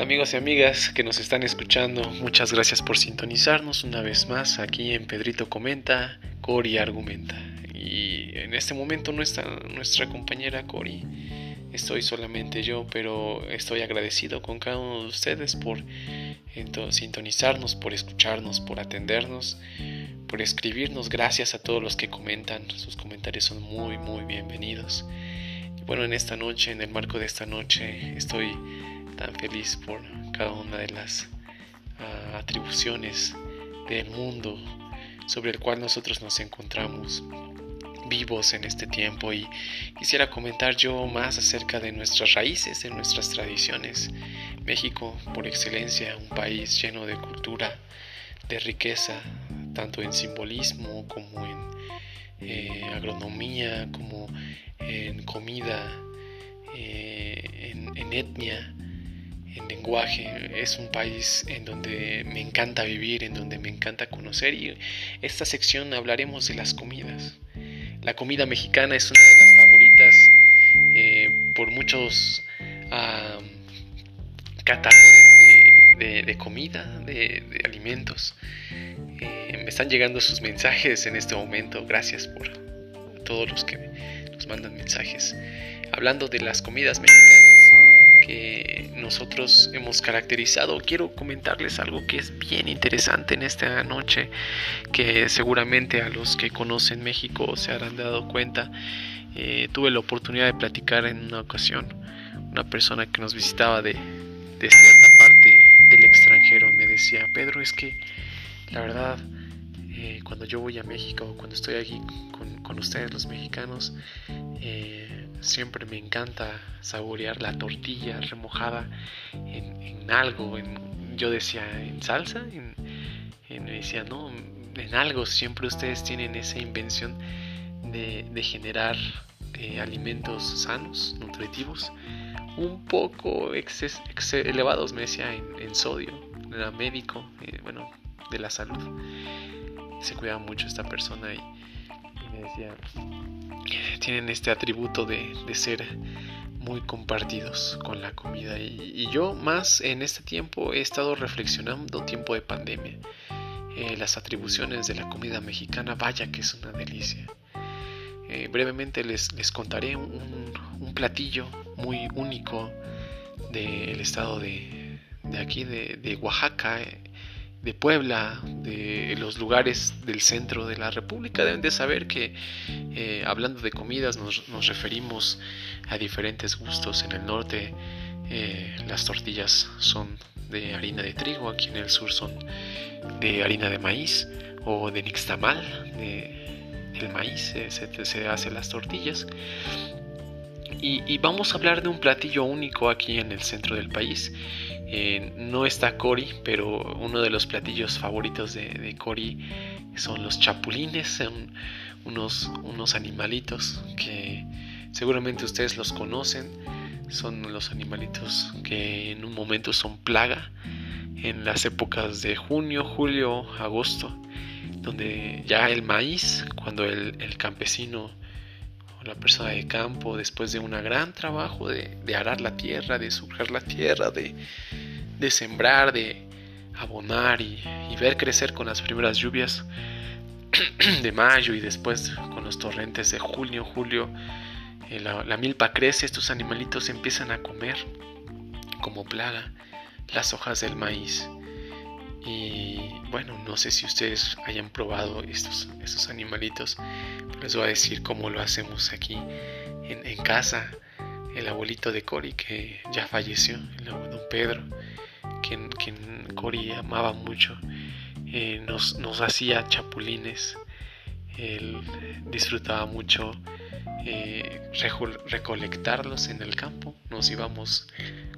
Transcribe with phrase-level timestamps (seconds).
[0.00, 4.94] Amigos y amigas que nos están escuchando, muchas gracias por sintonizarnos una vez más aquí
[4.94, 7.38] en Pedrito Comenta, Cori Argumenta.
[7.74, 9.44] Y en este momento no está
[9.74, 11.04] nuestra compañera Cori,
[11.74, 15.84] estoy solamente yo, pero estoy agradecido con cada uno de ustedes por
[16.88, 19.58] sintonizarnos, por escucharnos, por atendernos,
[20.28, 21.10] por escribirnos.
[21.10, 25.04] Gracias a todos los que comentan, sus comentarios son muy, muy bienvenidos.
[25.84, 28.56] Bueno, en esta noche, en el marco de esta noche, estoy
[29.20, 30.00] tan feliz por
[30.32, 31.28] cada una de las
[31.98, 33.36] ah, atribuciones
[33.86, 34.58] del mundo
[35.26, 37.22] sobre el cual nosotros nos encontramos
[38.08, 39.46] vivos en este tiempo y
[39.98, 44.10] quisiera comentar yo más acerca de nuestras raíces, de nuestras tradiciones.
[44.64, 47.78] México, por excelencia, un país lleno de cultura,
[48.48, 49.20] de riqueza,
[49.74, 51.58] tanto en simbolismo como en
[52.40, 54.28] eh, agronomía, como
[54.78, 55.92] en comida,
[56.74, 58.74] eh, en etnia
[59.56, 60.50] en lenguaje.
[60.60, 64.76] Es un país en donde me encanta vivir, en donde me encanta conocer y
[65.22, 67.36] esta sección hablaremos de las comidas.
[68.02, 70.14] La comida mexicana es una de las favoritas
[70.94, 72.42] eh, por muchos
[74.64, 75.20] catadores
[75.98, 78.34] de, comida, de, alimentos.
[79.20, 81.84] Eh, me están llegando sus mensajes en este momento.
[81.86, 82.48] Gracias por
[83.24, 83.76] todos los que
[84.32, 85.36] nos mandan mensajes.
[85.92, 87.49] Hablando de las comidas mexicanas
[88.20, 94.30] que nosotros hemos caracterizado, quiero comentarles algo que es bien interesante en esta noche,
[94.92, 98.70] que seguramente a los que conocen México se habrán dado cuenta.
[99.34, 101.86] Eh, tuve la oportunidad de platicar en una ocasión,
[102.50, 107.72] una persona que nos visitaba de, de cierta parte del extranjero me decía, Pedro, es
[107.72, 107.98] que
[108.70, 109.18] la verdad,
[109.90, 112.00] eh, cuando yo voy a México, cuando estoy aquí
[112.32, 113.92] con, con ustedes los mexicanos,
[114.60, 118.88] eh, siempre me encanta saborear la tortilla remojada
[119.32, 120.58] en, algo.
[120.58, 122.40] En, yo decía, ¿en salsa?
[122.52, 122.74] En,
[123.64, 125.26] me decía, no, en algo.
[125.26, 127.18] Siempre ustedes tienen esa invención
[127.82, 128.96] de, generar
[129.54, 131.92] eh, alimentos sanos, nutritivos,
[132.56, 136.30] un poco elevados, me decía, en, sodio.
[136.52, 137.88] Era médico, eh, bueno,
[138.30, 138.78] de la salud.
[140.00, 141.40] Se cuidaba mucho esta persona y,
[144.00, 145.84] tienen este atributo de, ser
[146.58, 148.58] muy compartidos con la comida.
[148.58, 152.98] Y, yo más en este tiempo he estado reflexionando tiempo de pandemia
[153.76, 157.26] eh, las atribuciones de la comida mexicana vaya que es una delicia.
[158.28, 160.52] Eh, brevemente les, les contaré un,
[160.94, 161.46] platillo
[161.76, 162.70] muy único
[163.52, 164.98] del estado de,
[165.38, 166.80] aquí de, de Oaxaca
[167.62, 172.34] de Puebla, de los lugares del centro de la República, deben de saber que
[172.68, 175.38] eh, hablando de comidas nos, referimos
[175.88, 177.02] a diferentes gustos.
[177.02, 177.74] En el norte
[178.30, 182.32] eh, las tortillas son de harina de trigo, aquí en el sur son
[183.20, 184.26] de harina de maíz
[184.64, 185.60] o de nixtamal,
[185.96, 189.26] de, el maíz se, se, hace las tortillas.
[190.82, 194.32] Y, vamos a hablar de un platillo único aquí en el centro del país
[194.92, 199.38] eh, no está Cory, pero uno de los platillos favoritos de, de Cory
[199.96, 201.52] son los chapulines, son
[202.04, 204.44] unos, unos animalitos que
[204.92, 206.50] seguramente ustedes los conocen.
[207.08, 210.50] Son los animalitos que en un momento son plaga
[211.16, 214.16] en las épocas de junio, julio, agosto,
[214.78, 218.12] donde ya el maíz, cuando el, el campesino
[219.04, 223.10] la persona de campo, después de un gran trabajo de, de arar la tierra, de
[223.10, 224.34] surcar la tierra, de,
[225.18, 226.30] de sembrar, de
[226.80, 227.62] abonar y,
[228.00, 229.62] ver crecer con las primeras lluvias
[231.02, 234.08] de mayo y después con los torrentes de junio, julio,
[234.88, 237.76] eh, la, milpa crece, estos animalitos empiezan a comer
[238.80, 239.52] como plaga
[240.14, 241.28] las hojas del maíz.
[242.24, 242.78] Y
[243.10, 246.76] bueno, no sé si ustedes hayan probado estos, estos animalitos,
[247.40, 250.70] les voy a decir cómo lo hacemos aquí en, en casa.
[251.34, 254.62] El abuelito de Cory, que ya falleció, el abuelo don Pedro,
[255.42, 257.56] quien, quien Cory amaba mucho,
[258.26, 260.58] eh, nos, nos, hacía chapulines.
[261.38, 261.80] Él
[262.26, 263.32] disfrutaba mucho
[264.04, 264.70] eh,
[265.26, 266.94] recolectarlos en el campo.
[267.08, 267.88] Nos íbamos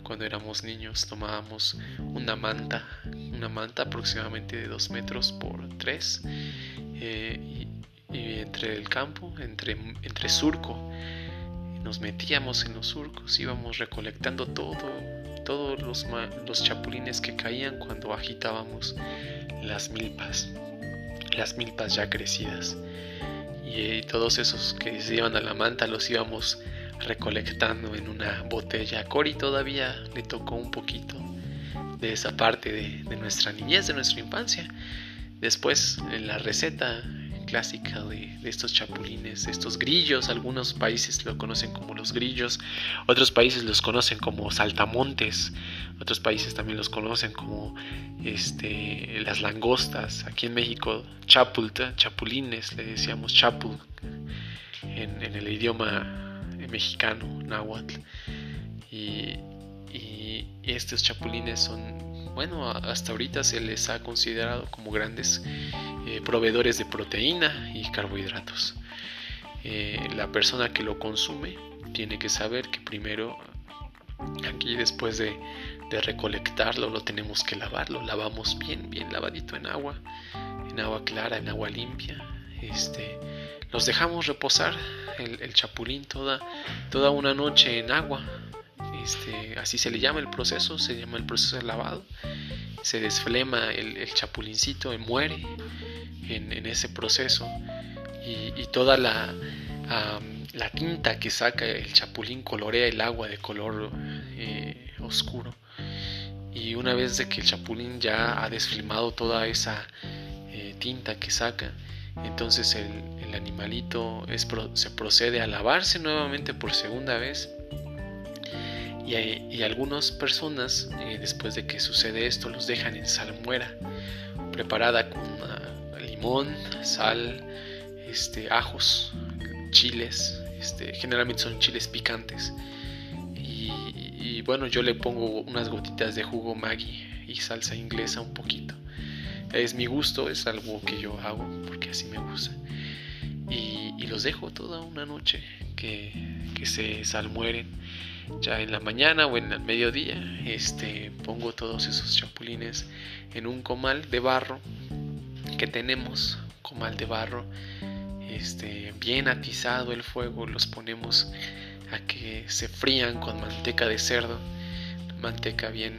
[0.03, 6.23] cuando éramos niños, tomábamos una manta, una manta aproximadamente de 2 metros por 3
[6.97, 7.67] eh,
[8.13, 9.73] y, entre el campo, entre,
[10.03, 10.91] entre surco,
[11.83, 14.77] nos metíamos en los surcos, íbamos recolectando todo
[15.45, 15.81] todos
[16.47, 18.95] los, chapulines que caían cuando agitábamos
[19.63, 20.49] las milpas,
[21.37, 22.77] las milpas ya crecidas.
[23.65, 26.59] Y, eh, todos esos que se iban a la manta los íbamos
[27.03, 29.01] recolectando en una botella.
[29.01, 31.17] A Cory todavía le tocó un poquito
[32.03, 34.69] de esa parte de, nuestra niñez, de nuestra infancia.
[35.41, 37.03] Después, en la receta
[37.47, 42.59] clásica de, estos chapulines, estos grillos, algunos países lo conocen como los grillos,
[43.07, 45.53] otros países los conocen como saltamontes,
[46.01, 47.75] otros países también los conocen como
[48.25, 53.79] este, las langostas, aquí en México chapulta, chapulines, le decíamos chapul
[54.83, 56.32] en, en el idioma
[56.73, 58.01] mexicano, náhuatl.
[58.91, 59.39] Y,
[60.65, 65.43] estos chapulines son, bueno, hasta ahorita se les ha considerado como grandes
[66.07, 68.75] eh, proveedores de proteína y carbohidratos.
[69.65, 71.59] Eh, la persona que lo consume
[71.93, 73.37] tiene que saber que primero,
[74.49, 75.37] aquí después de,
[75.91, 80.01] de recolectarlo, lo tenemos que lavar, lo lavamos bien, bien lavadito en agua,
[80.71, 82.17] en agua clara, en agua limpia.
[82.63, 83.19] Este,
[83.73, 84.75] los dejamos reposar
[85.19, 86.41] el, chapulín toda,
[86.91, 88.23] toda una noche en agua.
[89.03, 92.05] Este, así se le llama el proceso, se llama el proceso de lavado.
[92.83, 95.47] Se desflema el, chapulincito y muere
[96.29, 97.49] en, ese proceso.
[98.25, 99.35] Y, toda la,
[100.55, 103.91] la, tinta que saca el chapulín colorea el agua de color
[104.37, 105.55] eh, oscuro.
[106.55, 109.87] Y una vez de que el chapulín ya ha desflemado toda esa
[110.51, 111.73] eh, tinta que saca,
[112.17, 113.03] entonces el,
[113.35, 114.25] animalito
[114.75, 117.51] se procede a lavarse nuevamente por segunda vez.
[119.05, 123.77] Y, algunas personas, eh, después de que sucede esto, los dejan en salmuera,
[124.53, 127.45] preparada con ah, limón, sal,
[128.09, 129.13] este, ajos,
[129.71, 130.41] chiles.
[130.59, 132.53] Este, generalmente son chiles picantes.
[133.37, 138.75] Y, bueno, yo le pongo unas gotitas de jugo Maggi y salsa inglesa un poquito
[139.53, 142.53] es mi gusto, es algo que yo hago porque así me gusta.
[144.13, 145.43] Los dejo toda una noche
[145.75, 146.13] que,
[146.65, 147.67] se salmueren.
[148.43, 152.87] Ya en la mañana o en el mediodía este, pongo todos esos chapulines
[153.33, 154.61] en un comal de barro
[155.57, 157.47] que tenemos, comal de barro,
[158.29, 161.33] este, bien atizado el fuego, los ponemos
[161.91, 164.39] a que se frían con manteca de cerdo,
[165.23, 165.99] manteca bien,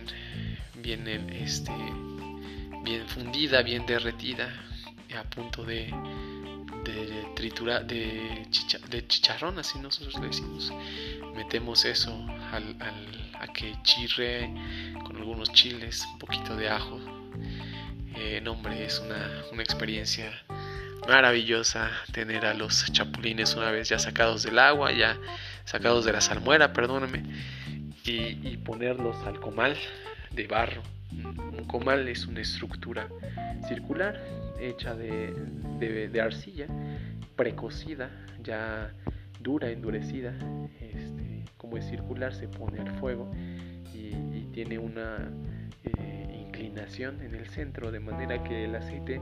[0.84, 1.72] bien este,
[2.84, 4.54] bien fundida, bien derretida,
[5.18, 5.92] a punto de,
[6.94, 8.48] de triturar, de,
[8.90, 10.72] de chicharrón, así nosotros le decimos.
[11.36, 12.12] Metemos eso
[12.52, 12.76] al,
[13.40, 14.54] a que chirre
[15.04, 17.00] con algunos chiles, un poquito de ajo.
[18.16, 20.32] Eh, no, hombre, es una, una experiencia
[21.08, 25.18] maravillosa tener a los chapulines una vez ya sacados del agua, ya
[25.66, 27.24] sacados de la salmuera, perdóname,
[28.06, 29.78] y ponerlos al comal
[30.32, 30.84] de barro
[31.58, 33.08] un comal es una estructura
[33.68, 34.22] circular
[34.60, 36.68] hecha de, arcilla,
[37.36, 38.10] precocida,
[38.42, 38.94] ya
[39.42, 40.34] dura, endurecida.
[40.80, 43.30] Este, como es circular, se pone al fuego
[43.94, 44.12] y,
[44.54, 45.32] tiene una
[45.84, 49.20] eh, inclinación en el centro, de manera que el aceite,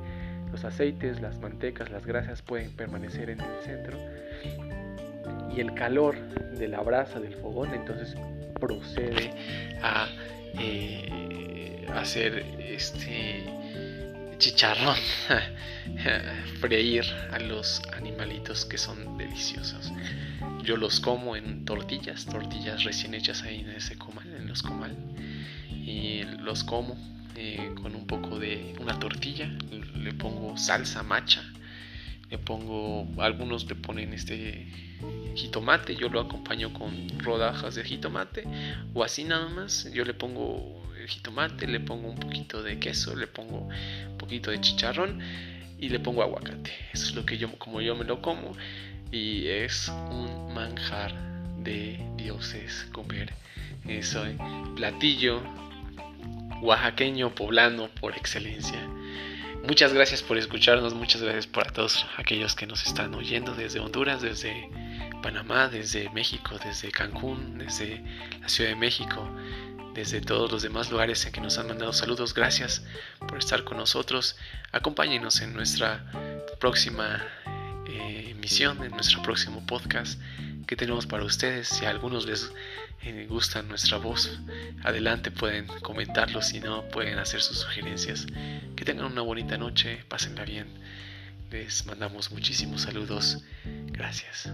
[0.51, 3.97] los aceites, las mantecas, las grasas pueden permanecer en el centro.
[5.55, 6.17] Y el calor
[6.57, 8.13] de la brasa del fogón entonces
[8.59, 9.31] procede
[9.81, 10.09] a
[10.59, 11.50] eh,
[11.95, 13.43] hacer este
[14.37, 14.97] chicharrón,
[16.59, 19.91] freír a los animalitos que son deliciosos.
[20.63, 24.95] Yo los como en tortillas, tortillas recién hechas ahí en ese comal, en los comal,
[25.69, 26.97] y los como
[27.35, 29.49] eh, con un poco de una tortilla,
[29.95, 31.43] le pongo salsa macha,
[32.29, 34.67] le pongo, algunos le ponen este
[35.35, 38.43] jitomate, yo lo acompaño con rodajas de jitomate
[38.93, 43.15] o así nada más, yo le pongo el jitomate, le pongo un poquito de queso,
[43.15, 43.69] le pongo
[44.09, 45.19] un poquito de chicharrón
[45.79, 46.71] y le pongo aguacate.
[46.93, 48.55] Eso es lo que yo, como yo me lo como
[49.11, 51.13] y es un manjar
[51.57, 53.33] de dioses comer
[53.87, 54.23] eso,
[54.75, 55.41] platillo
[56.61, 58.79] oaxaqueño poblano por excelencia.
[59.67, 63.79] Muchas gracias por escucharnos, muchas gracias por a todos aquellos que nos están oyendo desde
[63.79, 64.69] Honduras, desde
[65.21, 68.03] Panamá, desde México, desde Cancún, desde
[68.39, 69.27] la Ciudad de México,
[69.93, 72.33] desde todos los demás lugares en que nos han mandado saludos.
[72.33, 72.83] Gracias
[73.19, 74.37] por estar con nosotros.
[74.71, 76.05] Acompáñenos en nuestra
[76.59, 77.21] próxima
[77.87, 80.19] eh, emisión, en nuestro próximo podcast
[80.67, 81.67] que tenemos para ustedes.
[81.67, 82.51] Si a algunos les
[83.03, 84.39] eh, gusta nuestra voz,
[84.83, 86.41] adelante pueden comentarlo.
[86.41, 88.27] Si no, pueden hacer sus sugerencias.
[88.75, 90.67] Que tengan una bonita noche, pásenla bien.
[91.51, 93.43] Les mandamos muchísimos saludos.
[93.87, 94.49] Gracias.